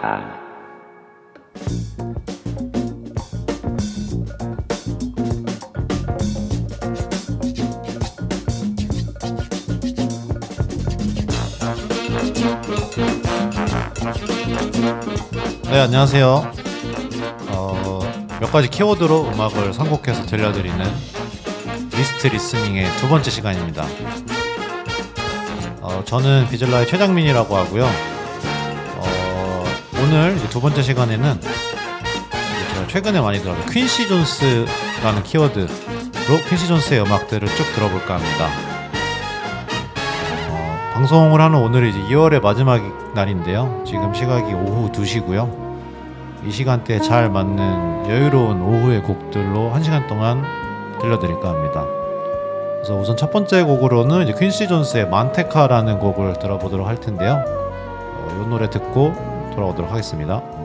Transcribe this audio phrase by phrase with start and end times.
[0.00, 0.06] 네,
[15.80, 16.52] 안녕하세요.
[17.48, 18.00] 어,
[18.40, 20.78] 몇 가지 키워드로 음악을 선곡해서 들려드리는
[21.90, 23.84] 리스트 리스닝의 두 번째 시간입니다.
[25.80, 28.17] 어, 저는 비즐라의 최장민이라고 하고요.
[30.08, 33.58] 어, 오늘 두 번째 시간에는 제가 최근에 많이 들어요.
[33.70, 35.66] 퀸시 존스라는 키워드로
[36.48, 38.48] 퀸시 존스의 음악들을 쭉 들어볼까 합니다.
[40.50, 42.80] 어, 방송을 하는 오늘이 이제 2월의 마지막
[43.14, 43.84] 날인데요.
[43.86, 45.68] 지금 시각이 오후 2시고요.
[46.46, 50.42] 이 시간대에 잘 맞는 여유로운 오후의 곡들로 한 시간 동안
[51.00, 51.84] 들려드릴까 합니다.
[52.76, 57.44] 그래서 우선 첫 번째 곡으로는 이제 퀸시 존스의 만테카라는 곡을 들어보도록 할 텐데요.
[57.46, 60.57] 어, 이 노래 듣고 돌아오도록 하겠습니다.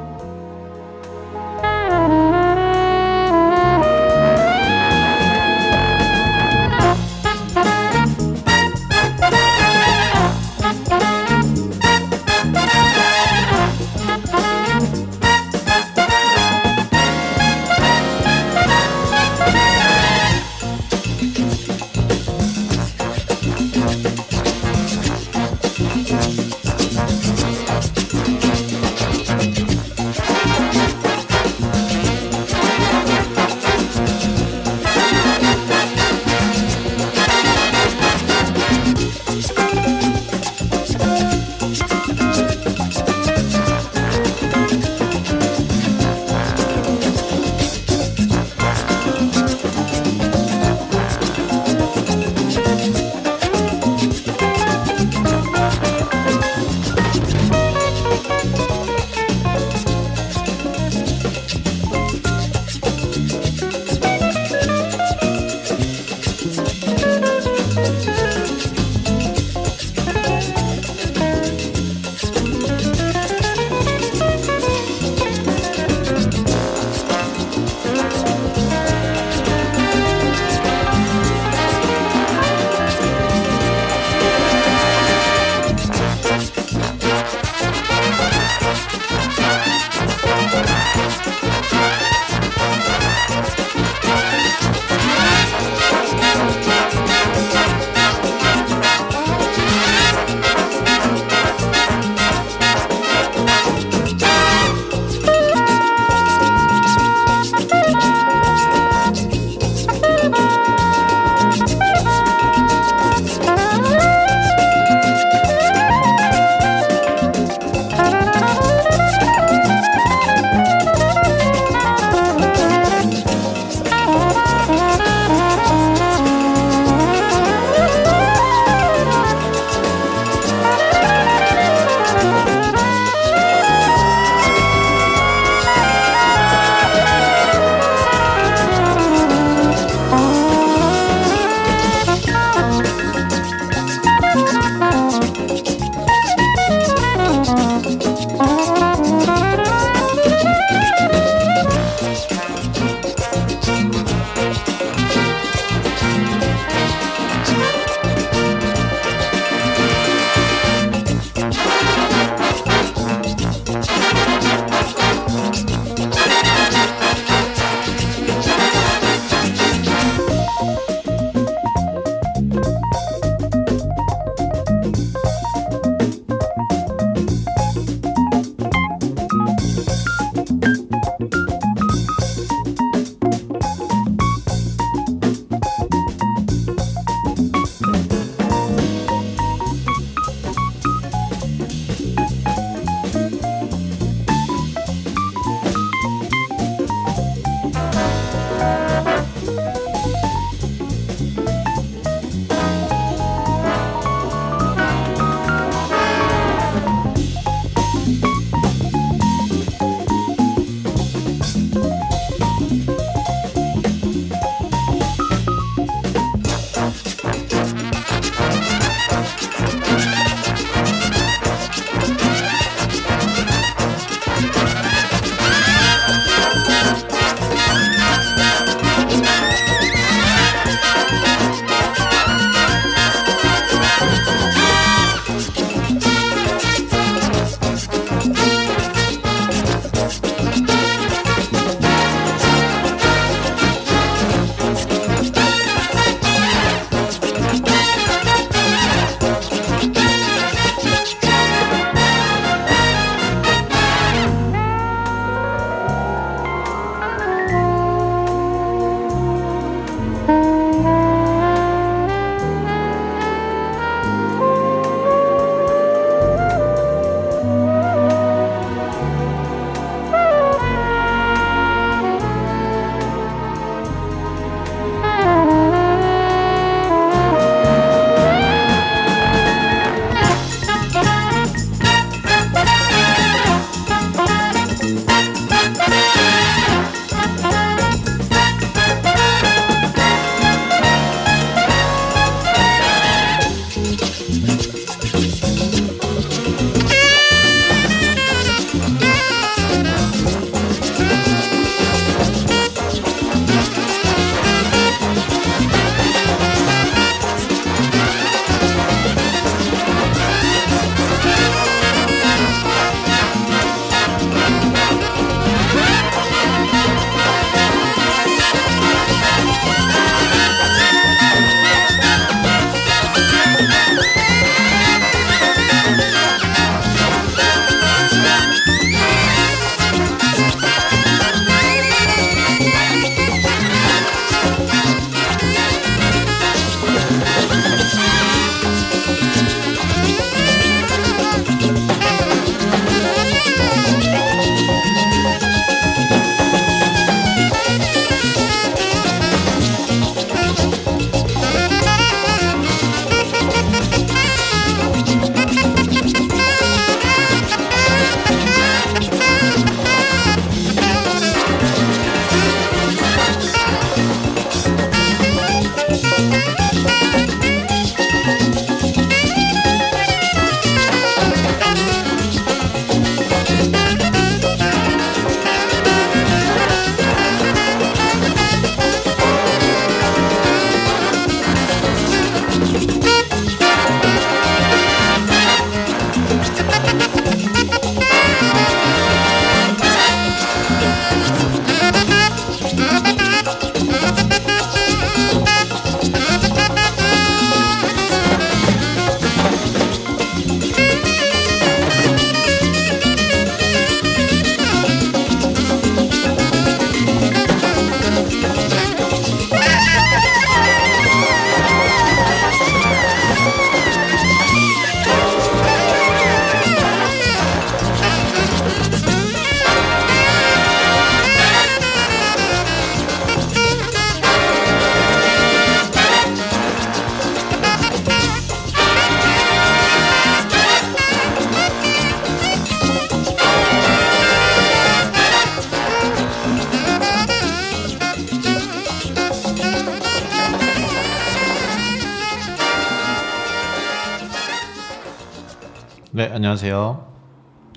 [446.53, 447.07] 안녕하세요.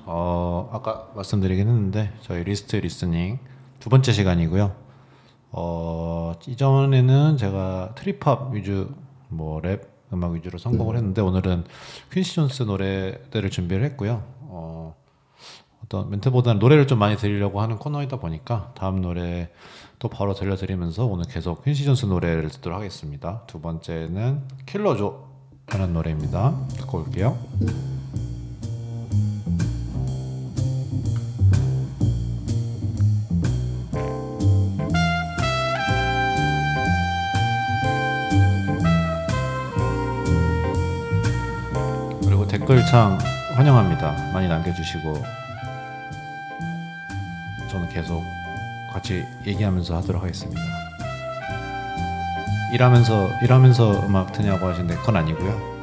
[0.04, 3.38] 어, 아까 말씀드리긴 했는데 저희 리스트 리스닝
[3.80, 4.70] 두 번째 시간이고요.
[5.52, 8.90] 어, 이전에는 제가 trip hop 위주
[9.30, 9.80] 뭐 랩
[10.12, 11.64] 음악 위주로 선곡을 했는데 오늘은
[12.12, 14.22] 퀸시 존스 노래들을 준비를 했고요.
[14.42, 14.94] 어,
[15.82, 19.48] 어떤 멘트보다는 노래를 좀 많이 들으려고 하는 코너이다 보니까 다음 노래
[19.98, 23.40] 또 바로 들려드리면서 오늘 계속 퀸시 존스 노래를 듣도록 하겠습니다.
[23.46, 25.24] 두 번째는 Killer Joe
[25.68, 26.54] 라는 노래입니다.
[26.76, 27.38] 듣고 올게요.
[42.66, 43.16] 댓글창
[43.54, 44.32] 환영합니다.
[44.32, 45.22] 많이 남겨주시고
[47.70, 48.24] 저는 계속
[48.92, 50.60] 같이 얘기하면서 하도록 하겠습니다.
[52.72, 55.76] 일하면서 일하면서 음악 듣냐고 하시는데 그건 아니고요.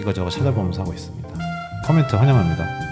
[0.00, 1.28] 이거저거 찾아보면서 하고 있습니다.
[1.86, 2.87] 코멘트 환영합니다.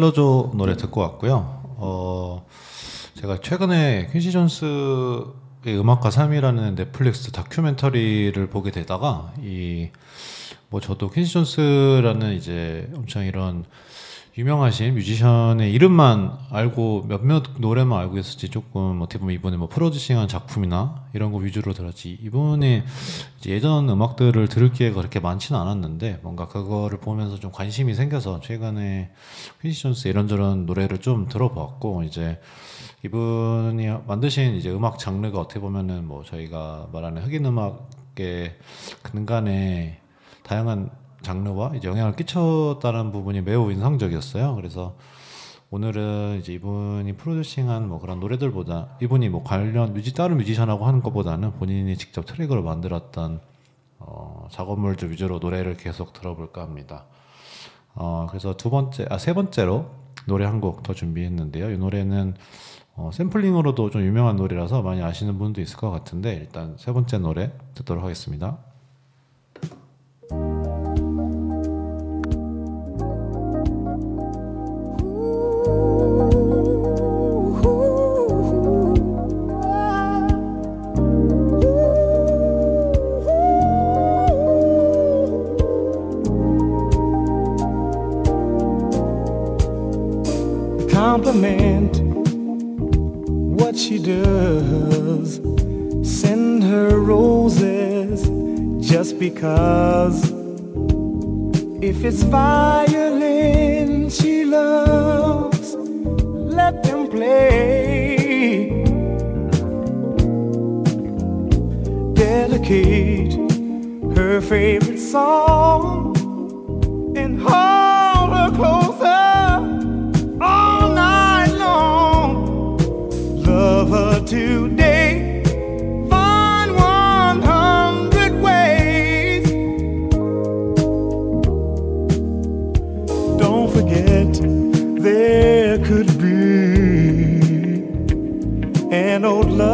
[0.00, 1.60] 네, 킬러조 노래 듣고 왔고요.
[1.76, 2.46] 어,
[3.20, 9.90] 제가 최근에 퀸시 존스의 음악가 삶이라는 넷플릭스 다큐멘터리를 보게 되다가 이
[10.70, 13.64] 뭐 저도 퀸시 존스라는 이제 엄청 이런
[14.40, 21.04] 유명하신 뮤지션의 이름만 알고 몇몇 노래만 알고 있었지 조금 어떻게 보면 이번에 뭐 프로듀싱한 작품이나
[21.12, 22.18] 이런 거 위주로 들었지.
[23.38, 29.10] 이제 예전 음악들을 들을 기회가 그렇게 많지는 않았는데 뭔가 그거를 보면서 좀 관심이 생겨서 최근에
[29.60, 32.40] 퀸시 존스 이런저런 노래를 좀 들어봤고 이제
[33.04, 38.56] 이분이 만드신 이제 음악 장르가 어떻게 보면은 뭐 저희가 말하는 흑인 음악의
[39.02, 40.00] 근간에
[40.44, 44.54] 다양한 장르와 이제 영향을 끼쳤다는 부분이 매우 인상적이었어요.
[44.56, 44.96] 그래서
[45.70, 51.52] 오늘은 이제 이분이 프로듀싱한 뭐 그런 노래들보다 이분이 뭐 관련 뮤지 다른 뮤지션하고 하는 것보다는
[51.54, 53.40] 본인이 직접 트랙으로 만들었던
[54.00, 57.04] 어, 작업물들 위주로 노래를 계속 들어볼까 합니다.
[57.94, 59.90] 어, 그래서 두 번째, 아, 세 번째로
[60.26, 61.70] 노래 한 곡 더 준비했는데요.
[61.70, 62.34] 이 노래는
[62.96, 67.52] 어, 샘플링으로도 좀 유명한 노래라서 많이 아시는 분도 있을 것 같은데 일단 세 번째 노래
[67.74, 68.58] 듣도록 하겠습니다.
[91.20, 91.92] Compliment
[93.60, 95.40] what she does.
[96.02, 98.18] Send her roses
[98.86, 100.30] just because.
[101.82, 105.59] If it's violin she loves,
[107.30, 108.82] play.
[112.14, 113.34] Dedicate
[114.16, 116.16] her favorite song
[117.16, 119.22] and hold her closer
[120.40, 122.78] all night long.
[123.44, 124.79] Love her today.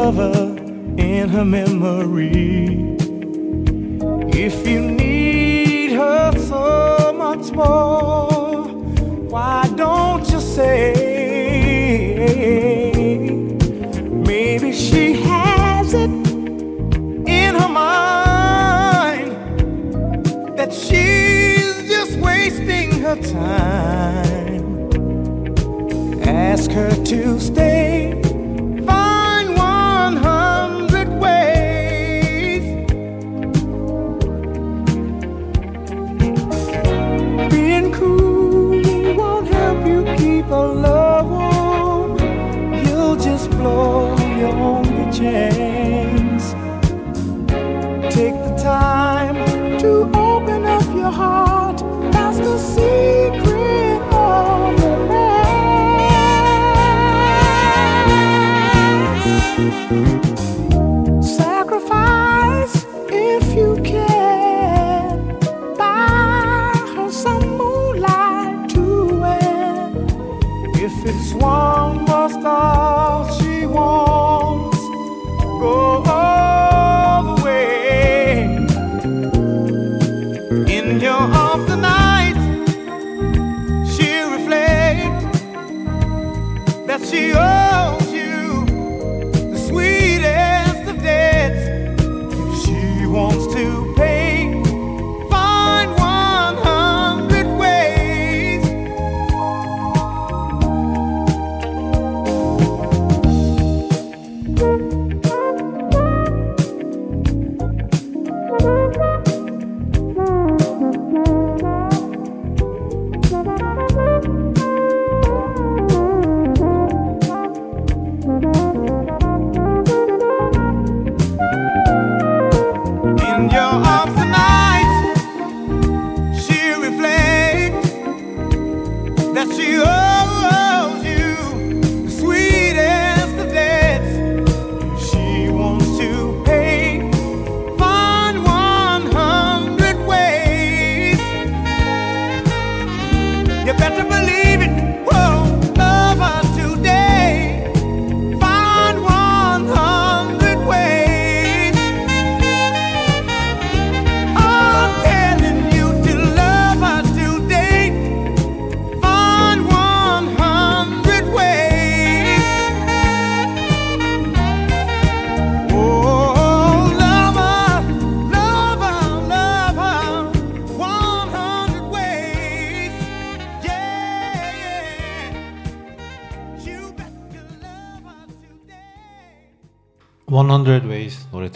[0.07, 0.55] Lover
[0.99, 2.97] in her memory.
[4.45, 8.69] If you need her so much more,
[9.35, 10.93] why don't you say?
[14.31, 16.11] Maybe she has it
[17.39, 19.29] in her mind
[20.57, 24.65] that she's just wasting her time.
[26.23, 27.76] Ask her to stay.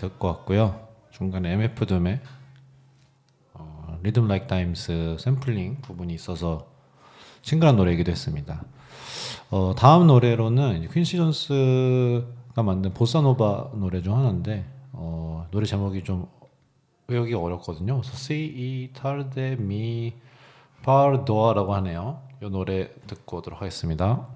[0.01, 0.89] 듣고 왔고요.
[1.11, 2.21] 중간에 MF 둠의
[3.53, 6.69] 어, Rhymes Like Dimes 샘플링 부분이 있어서
[7.43, 8.63] 싱글한 노래이기도 했습니다.
[9.51, 16.27] 어, 다음 노래로는 퀸시 존스가 만든 보사노바 노래 중 하나인데 어, 노래 제목이 좀
[17.09, 18.01] 외우기 어렵거든요.
[18.01, 20.14] 그래서 Se é tarde me
[20.83, 22.23] perdoa라고 하네요.
[22.43, 24.27] 이 노래 듣고 오도록 하겠습니다.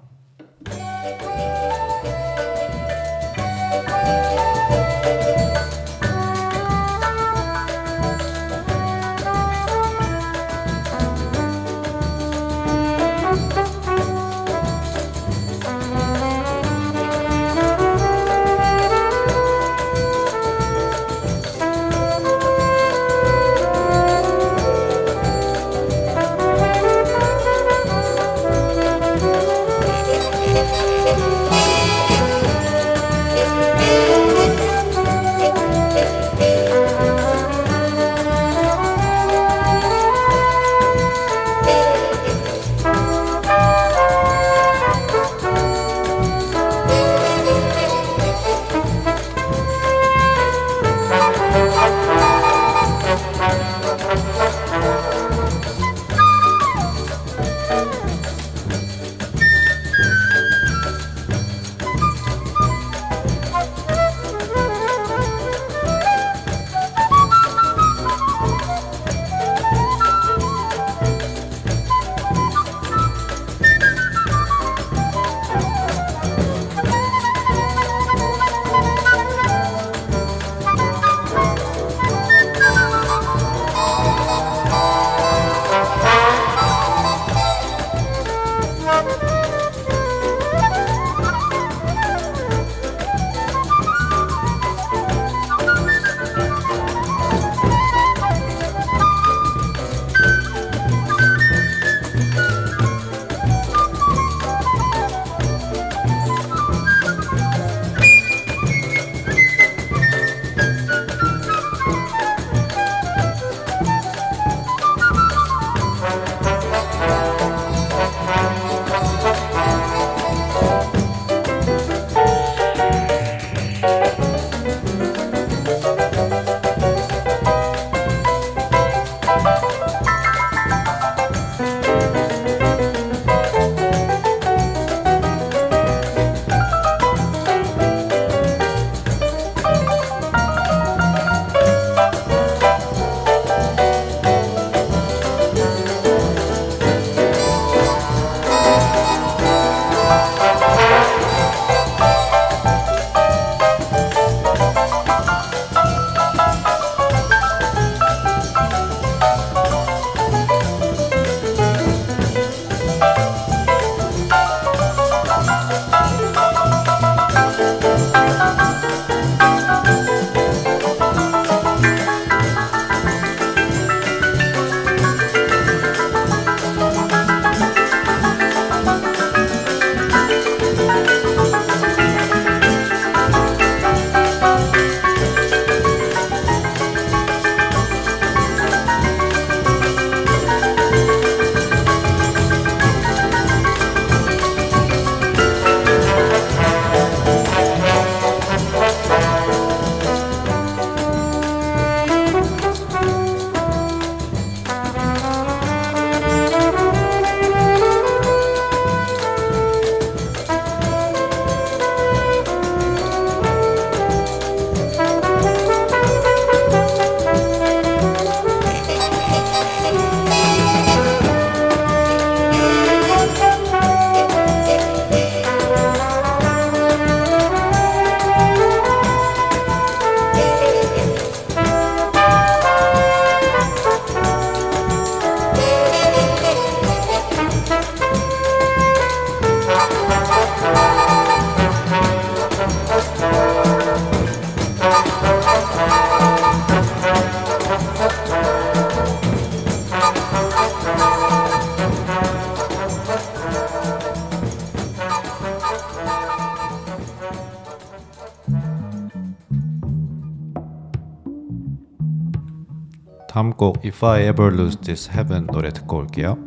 [263.85, 266.39] If I Ever Lose This Heaven 노래 듣고 올게요.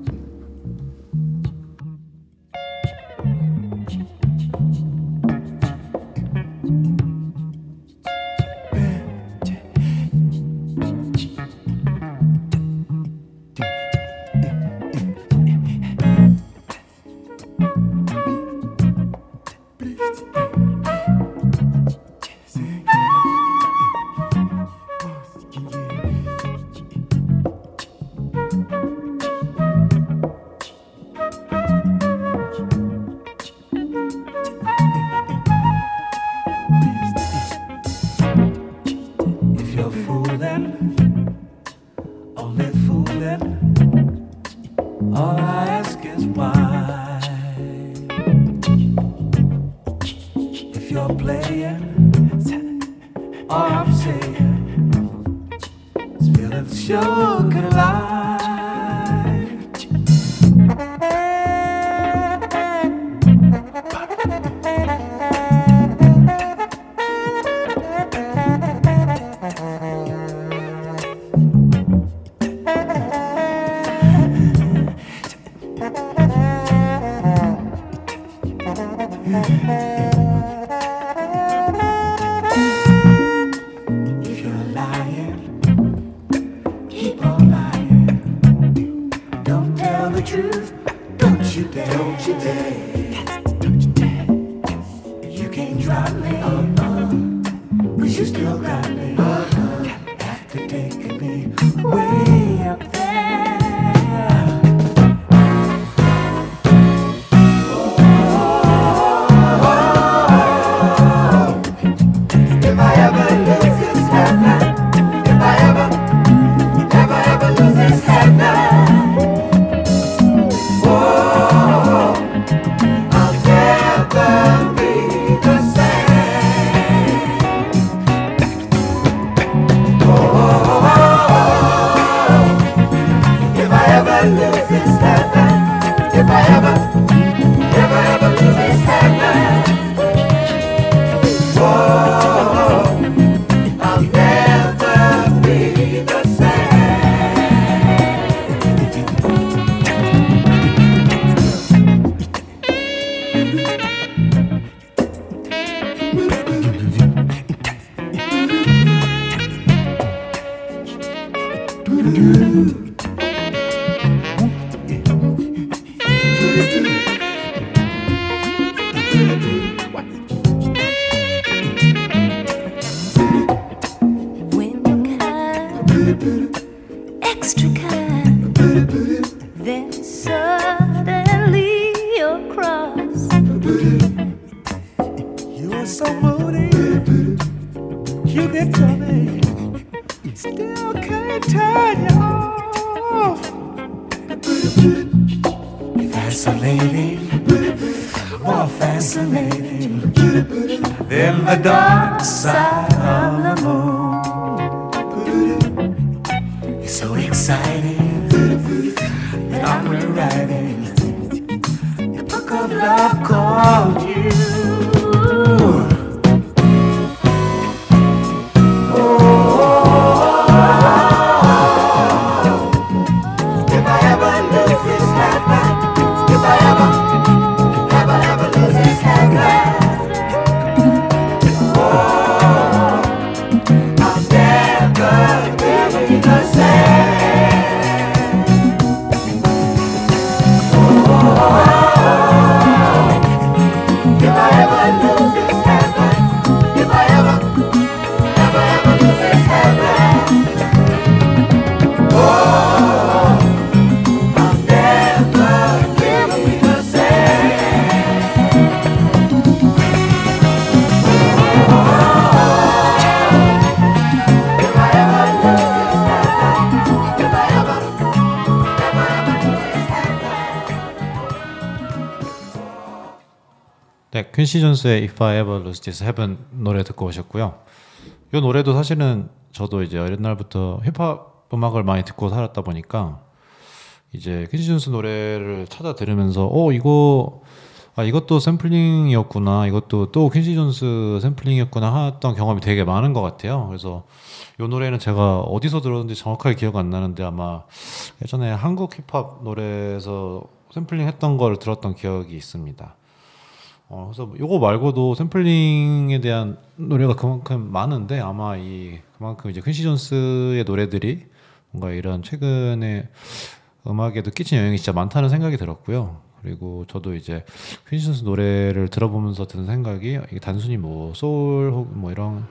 [274.49, 277.59] 네, 퀸시 존스의 If I Ever Lose This Heaven 노래 듣고 오셨고요.
[278.33, 283.21] 이 노래도 사실은 저도 이제 어린 날부터 힙합 음악을 많이 듣고 살았다 보니까
[284.15, 287.43] 이제 퀸시 존스 노래를 찾아 들으면서 어 이거
[287.95, 293.67] 아 이것도 샘플링이었구나 이것도 또 퀸시 존스 샘플링이었구나 했던 경험이 되게 많은 것 같아요.
[293.67, 294.05] 그래서
[294.59, 297.65] 이 노래는 제가 어디서 들었는지 정확하게 기억 안 나는데 아마
[298.23, 302.95] 예전에 한국 힙합 노래에서 샘플링 했던 걸 들었던 기억이 있습니다.
[303.91, 310.65] 어, 그래서 요거 말고도 샘플링에 대한 노래가 그만큼 많은데 아마 이 그만큼 이제 퀸시 존스의
[310.65, 311.25] 노래들이
[311.71, 313.09] 뭔가 이런 최근에
[313.87, 316.21] 음악에도 끼친 영향이 진짜 많다는 생각이 들었고요.
[316.43, 317.45] 그리고 저도 이제
[317.89, 322.47] 퀸시 존스 노래를 들어보면서 드는 생각이 이게 단순히 뭐 소울 혹은 뭐 이런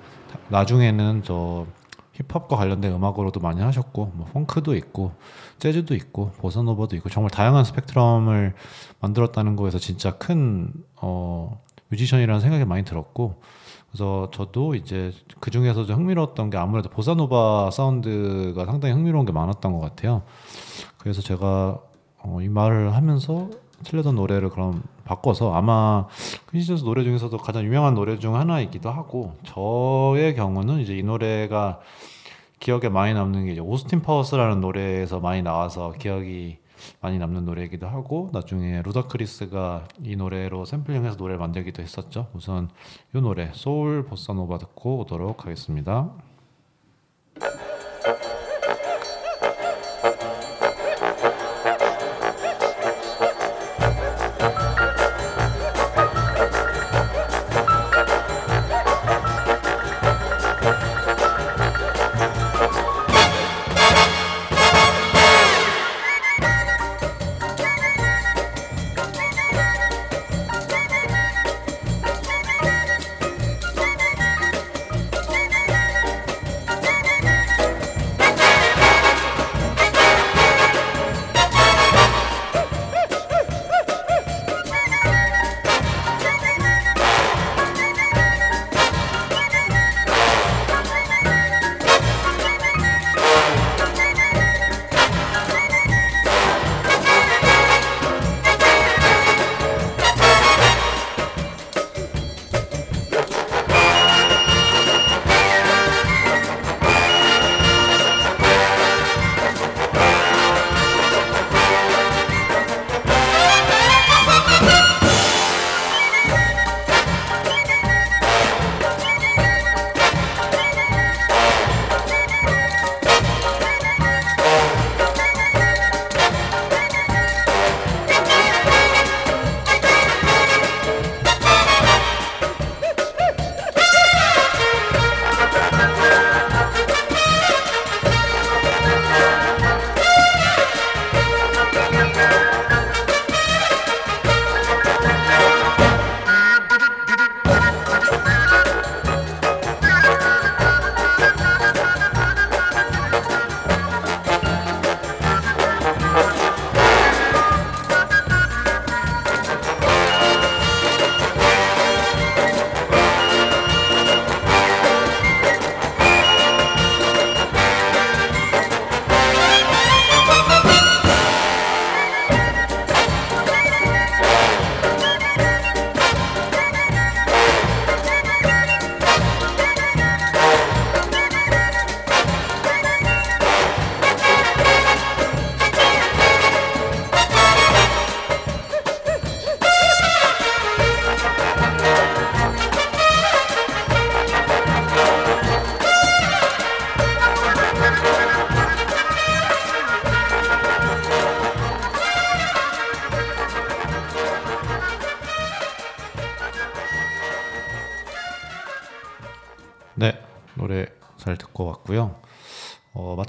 [0.49, 1.67] 나중에는 저
[2.13, 5.11] 힙합과 관련된 음악으로도 많이 하셨고 뭐 펑크도 있고
[5.59, 8.53] 재즈도 있고 보사노버도 있고 정말 다양한 스펙트럼을
[8.99, 13.41] 만들었다는 거에서 진짜 큰 어, 뮤지션이라는 생각이 많이 들었고
[13.89, 19.73] 그래서 저도 이제 그 중에서 좀 흥미로웠던 게 아무래도 보사노바 사운드가 상당히 흥미로운 게 많았던
[19.73, 20.23] 것 같아요.
[20.97, 21.79] 그래서 제가
[22.19, 23.49] 어, 이 말을 하면서
[23.83, 26.07] 틀렸던 노래를 그럼 바꿔서 아마
[26.51, 31.79] 퀸시저스 노래 중에서도 가장 유명한 노래 중 하나이기도 하고 저의 경우는 이제 이 노래가
[32.59, 36.57] 기억에 많이 남는 게 이제 오스틴 파워스라는 노래에서 많이 나와서 기억이
[37.01, 42.27] 많이 남는 노래이기도 하고 나중에 루다크리스가 이 노래로 샘플링해서 노래를 만들기도 했었죠.
[42.33, 42.69] 우선
[43.13, 46.11] 이 노래 Soul Bossa Nova 듣고 오도록 하겠습니다.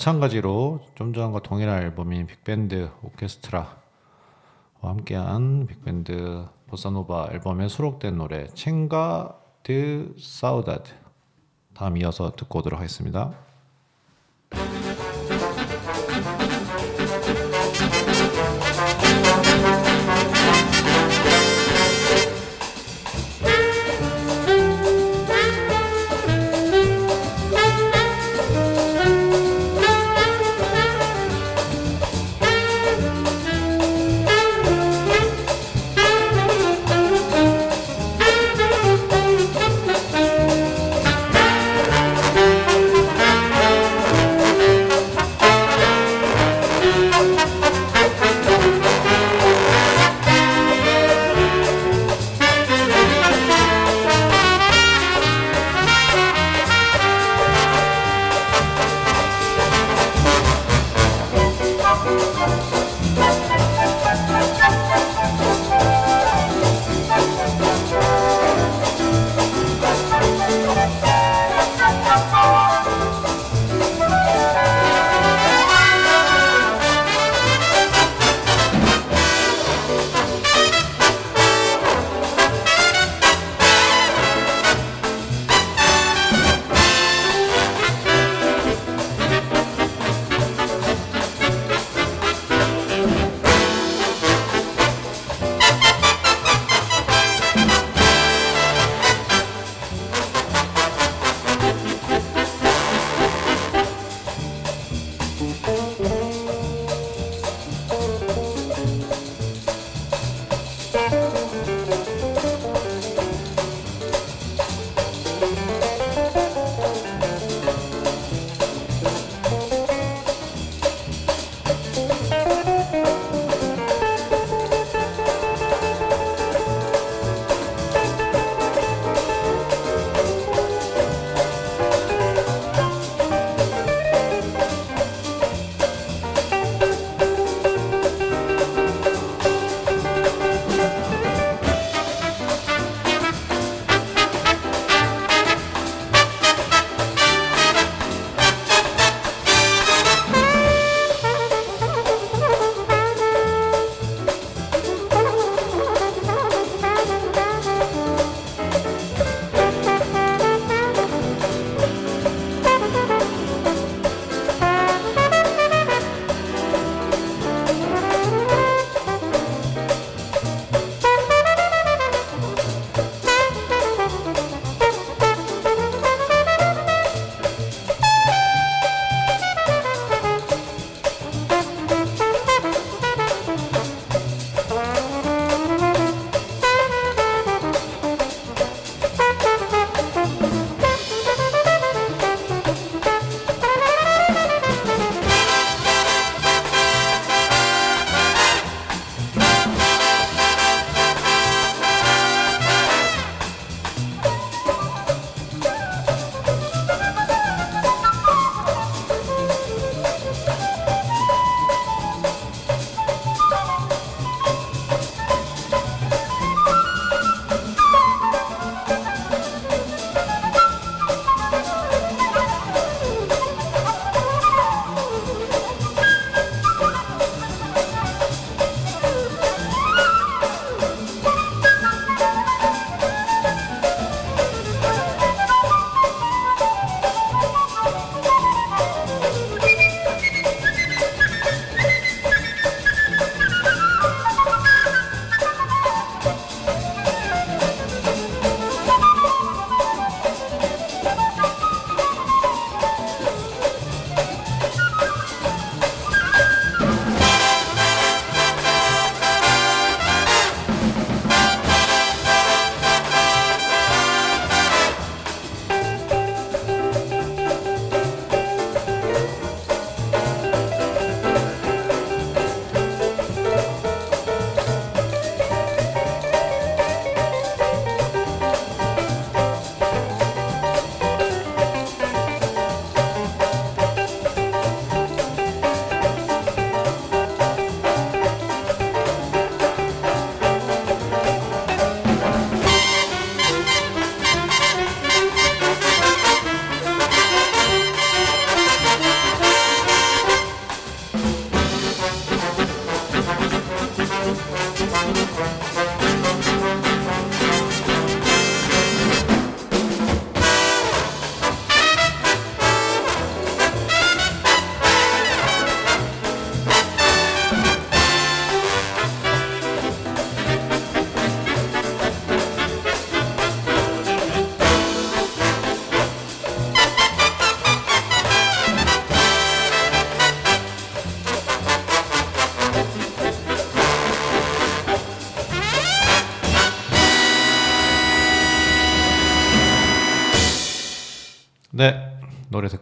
[0.08, 3.76] 마찬가지로 좀 전과 동일한 앨범인 빅밴드 오케스트라와
[4.80, 10.90] 함께한 빅밴드 보사노바 앨범에 수록된 노래 Chega de Saudade
[11.74, 13.47] 다음 이어서 듣고 오도록 하겠습니다.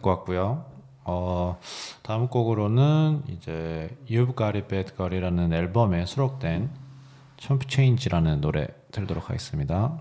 [0.07, 0.65] 듣고 왔고요.
[1.03, 1.57] 어,
[2.01, 6.69] 다음 곡으로는 이제 You've Got It Bad Girl이라는 앨범에 수록된
[7.37, 9.99] Chump Change라는 노래 들도록 하겠습니다.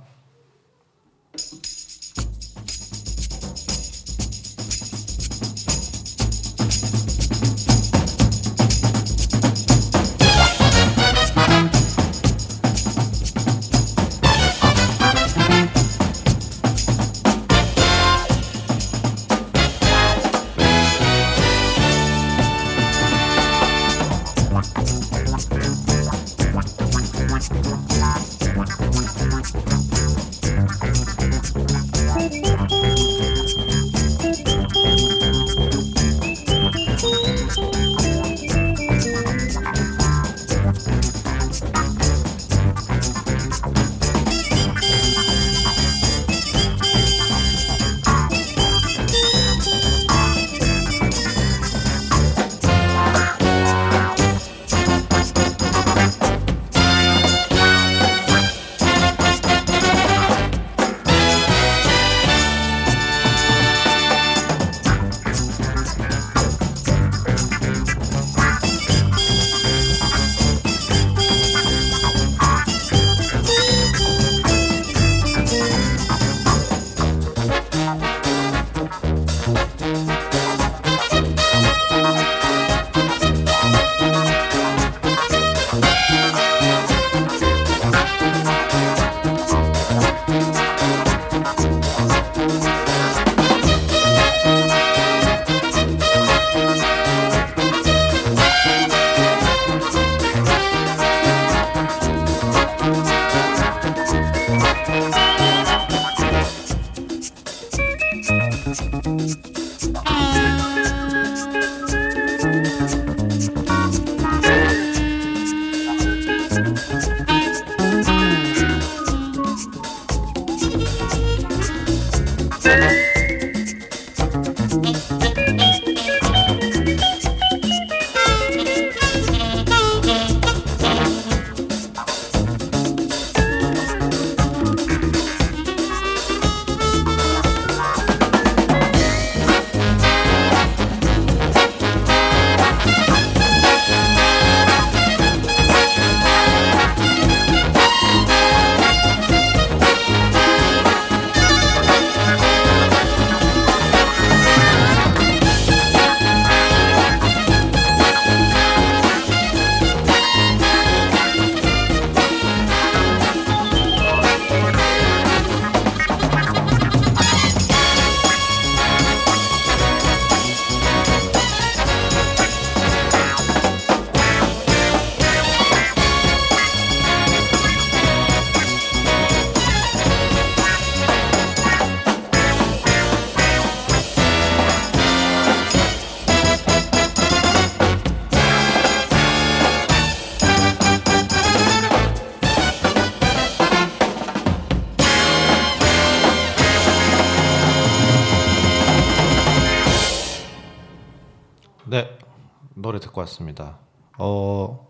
[203.26, 203.78] 왔습니다.
[204.18, 204.86] 어,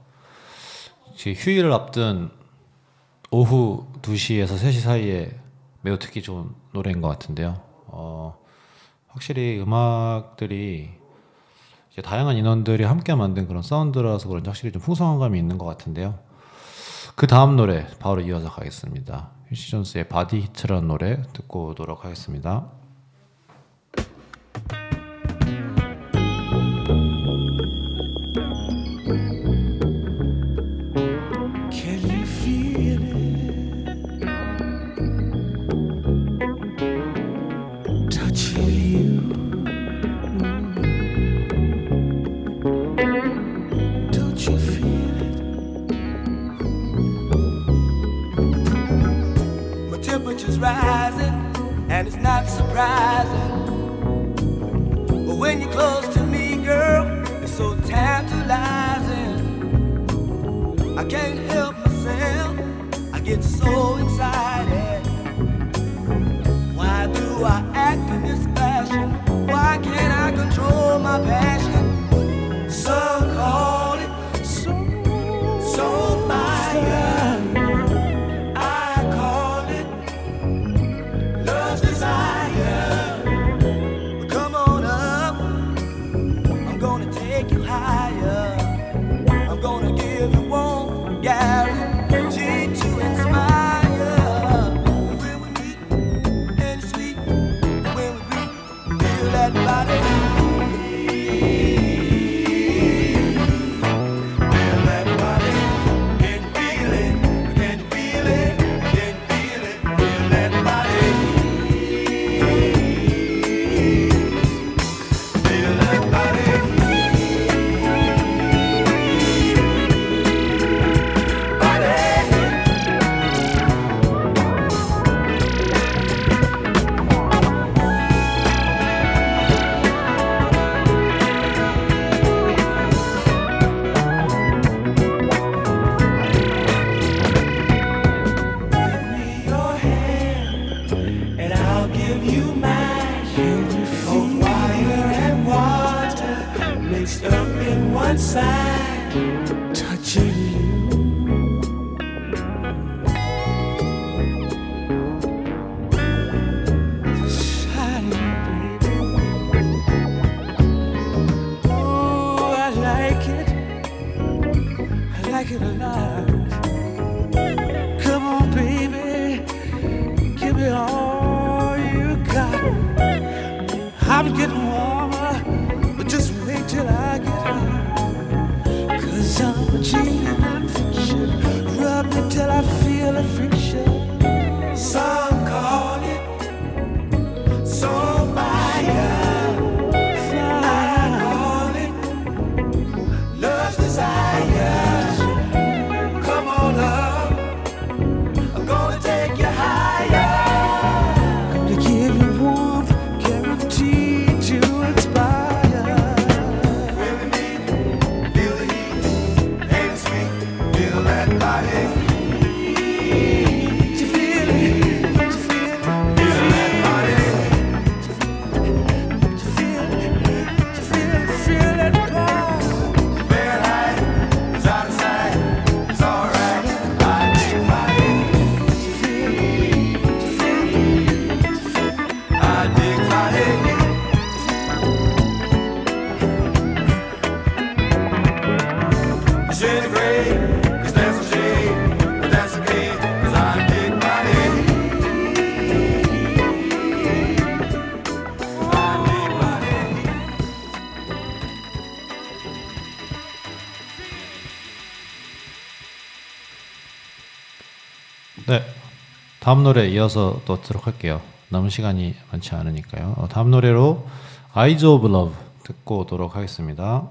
[1.16, 2.30] 휴일을 앞둔
[3.30, 5.38] 오후 2시에서 3시 사이에
[5.80, 7.60] 매우 듣기 좋은 노래인 것 같은데요.
[7.86, 8.38] 어,
[9.08, 10.90] 확실히 음악들이
[12.02, 16.18] 다양한 인원들이 함께 만든 그런 사운드라서 그런지 확실히 좀 풍성한 감이 있는 것 같은데요.
[17.14, 19.30] 그 다음 노래 바로 이어서 가겠습니다.
[19.48, 22.70] 퀸시 존스의 Body Heat라는 노래 듣고 오도록 하겠습니다.
[52.76, 53.54] Surprising.
[55.26, 57.06] But when you're close to me, girl,
[57.42, 59.38] it's so tantalizing.
[60.98, 62.58] I can't help myself.
[63.14, 63.75] I get so
[174.46, 174.95] it was.
[259.46, 261.20] 다음 노래 이어서 또 들어갈게요.
[261.50, 263.14] 남은 시간이 많지 않으니까요.
[263.16, 264.04] 어, 다음 노래로
[264.56, 267.04] Eyes of Love 듣고 오도록 하겠습니다.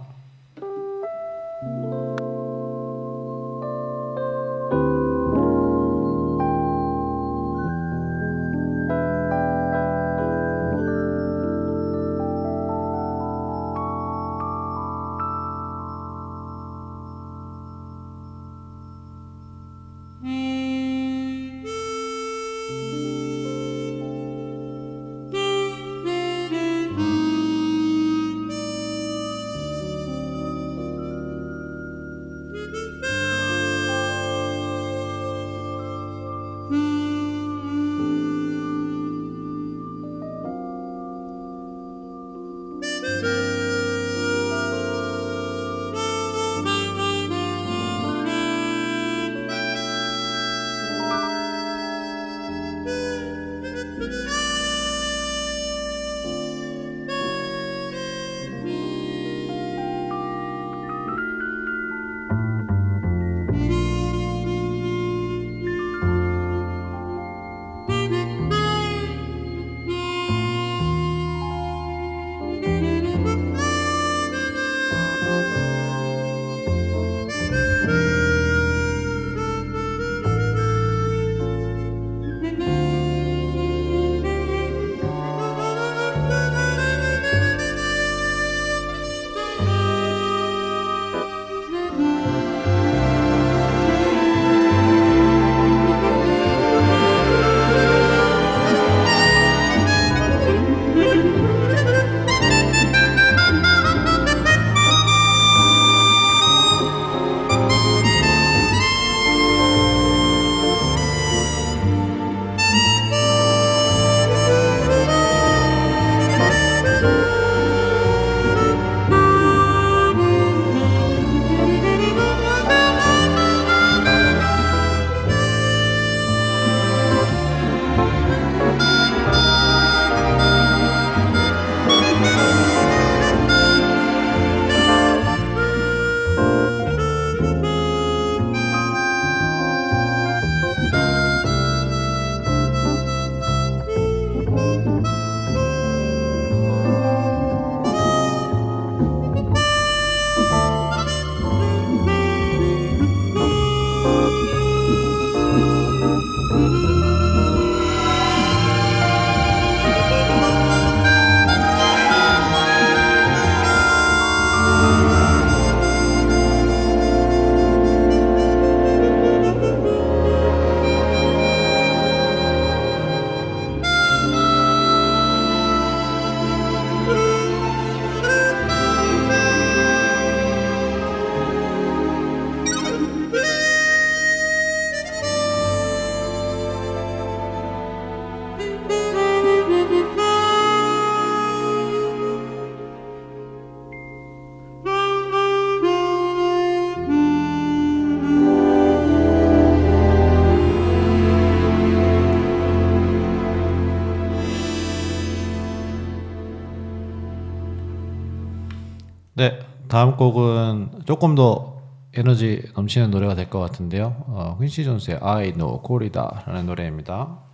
[209.96, 211.82] 다음 곡은 조금 더
[212.14, 214.26] 에너지 넘치는 노래가 될 것 같은데요.
[214.28, 217.45] 어, 퀸시 존스의 I Know 콜이다라는 노래입니다.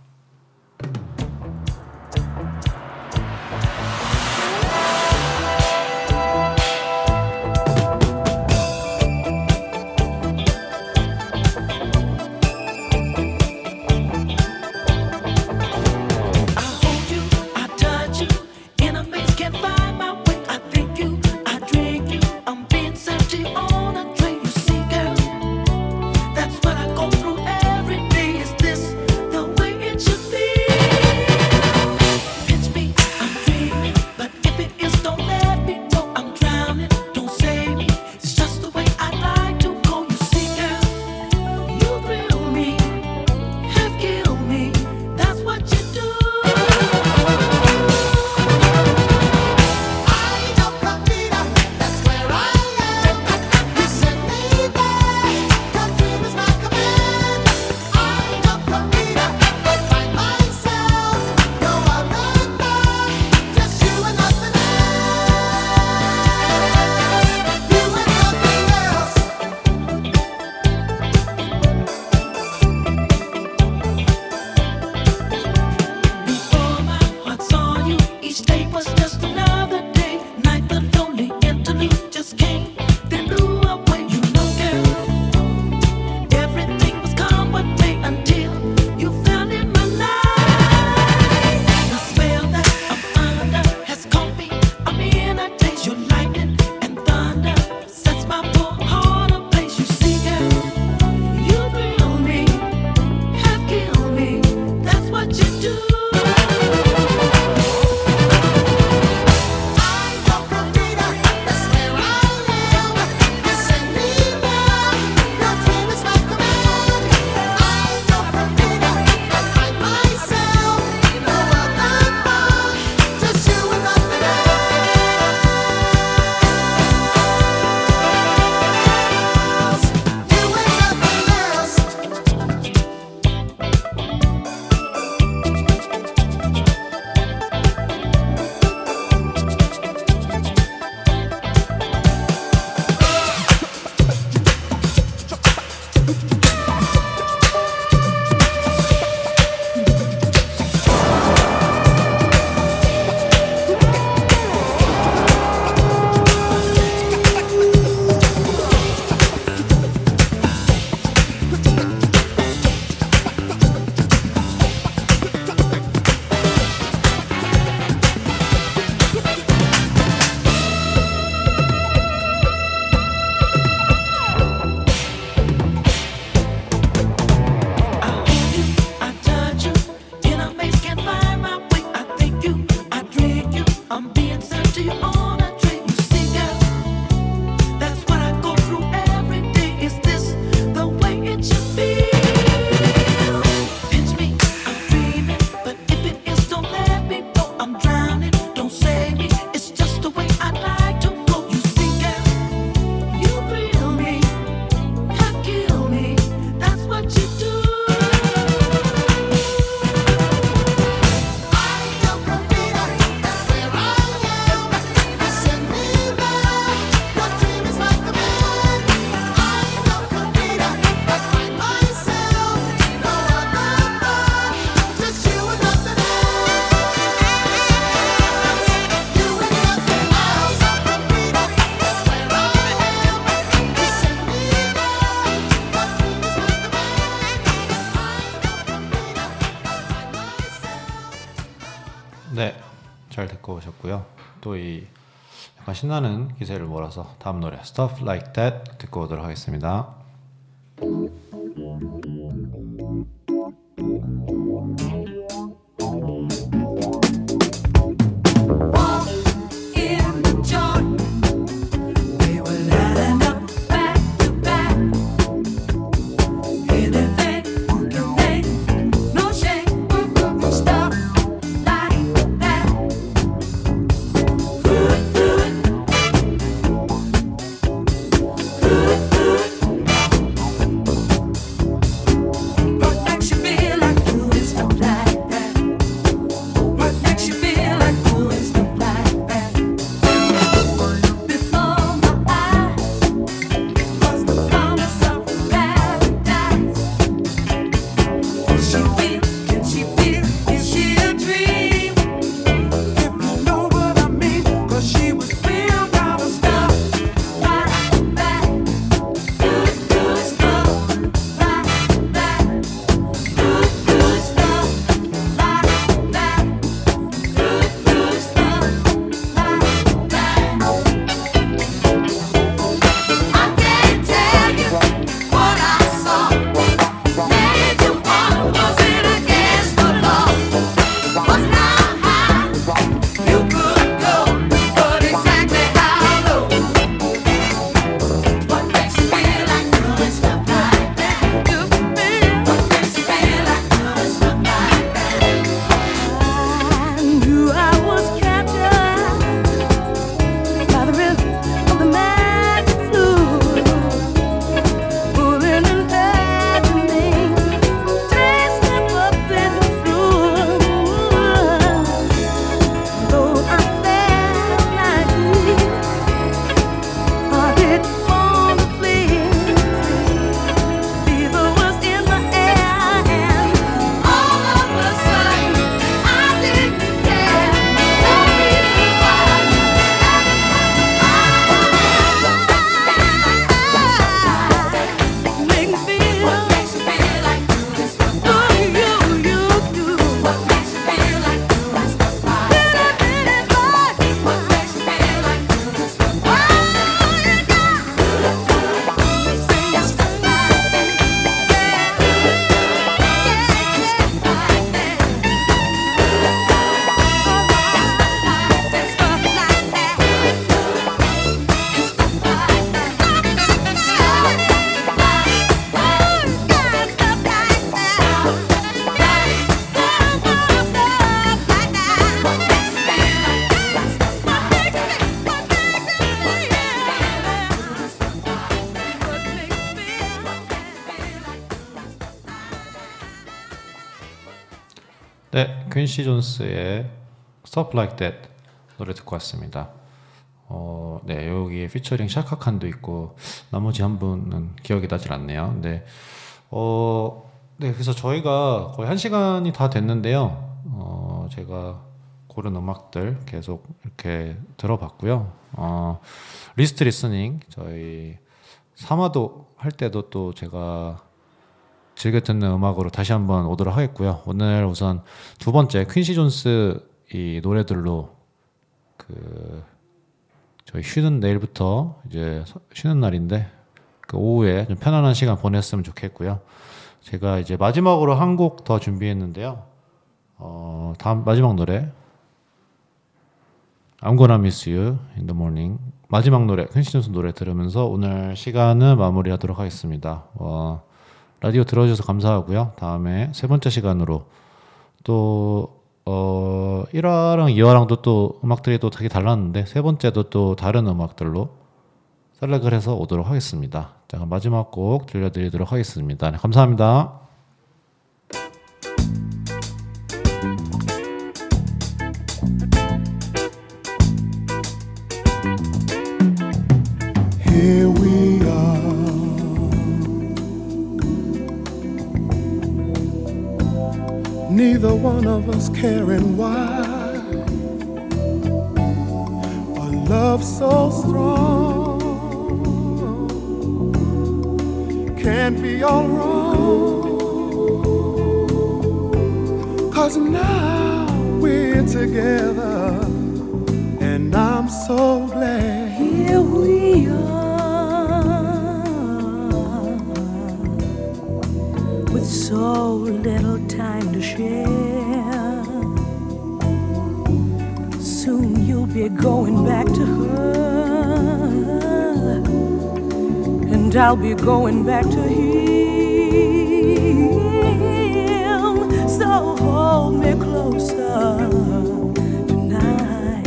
[243.52, 244.04] 갖고 오셨고요.
[244.40, 244.86] 또 이
[245.58, 250.01] 약간 신나는 기세를 몰아서 다음 노래 Stuff Like That 듣고 오도록 하겠습니다.
[435.82, 436.88] 퀸시 존스의
[437.44, 438.28] Stuff Like That
[438.78, 439.70] 노래 듣고 왔습니다.
[440.46, 443.16] 어, 네, 여기에 피처링 샤카칸도 있고
[443.50, 445.58] 나머지 한 분은 기억이 나질 않네요.
[445.60, 445.84] 네,
[446.52, 450.60] 어, 네, 그래서 저희가 거의 한 시간이 다 됐는데요.
[450.66, 451.82] 어, 제가
[452.28, 455.32] 고른 음악들 계속 이렇게 들어봤고요.
[455.54, 456.00] 어,
[456.54, 458.18] 리스트 리스닝 저희
[458.76, 461.02] 3화도 할 때도 또 제가
[461.94, 464.22] 즐겨 듣는 음악으로 다시 한번 오도록 하겠고요.
[464.26, 465.02] 오늘 우선
[465.38, 466.80] 두 번째 퀸시 존스
[467.14, 468.10] 이 노래들로
[468.96, 469.62] 그
[470.64, 473.46] 저희 쉬는 내일부터 이제 서- 쉬는 날인데
[474.00, 476.40] 그 오후에 좀 편안한 시간 보냈으면 좋겠고요.
[477.02, 479.62] 제가 이제 마지막으로 한 곡 더 준비했는데요.
[480.38, 481.90] 어, 다음 마지막 노래
[484.00, 485.78] I'm gonna miss you in the morning
[486.08, 490.24] 마지막 노래 퀸시 존스 노래 들으면서 오늘 시간을 마무리하도록 하겠습니다.
[490.34, 490.82] 어,
[491.42, 492.74] 라디오 들어주셔서 감사하고요.
[492.76, 494.26] 다음에 세 번째 시간으로
[495.02, 501.50] 또 어, 1화랑 2화랑도 또 음악들이 또 되게 달랐는데 세 번째도 또 다른 음악들로
[502.38, 503.94] 셀렉을 해서 오도록 하겠습니다.
[504.06, 506.30] 자, 그럼 마지막 곡 들려드리도록 하겠습니다.
[506.30, 507.18] 네, 감사합니다.
[517.44, 518.01] Here we
[524.82, 526.82] Neither one of us caring why.
[529.76, 532.00] A love so strong
[535.16, 537.12] can't be all wrong.
[539.92, 541.06] Cause now
[541.40, 543.06] we're together,
[544.00, 545.92] and I'm so glad.
[545.92, 547.22] Here we are
[552.12, 553.01] with so
[559.22, 560.42] going back to her,
[563.72, 565.62] and I'll be going back to him.
[569.08, 571.48] So hold me closer
[572.48, 573.46] tonight.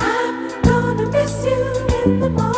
[0.00, 1.62] I'm gonna miss you
[2.06, 2.53] in the morning.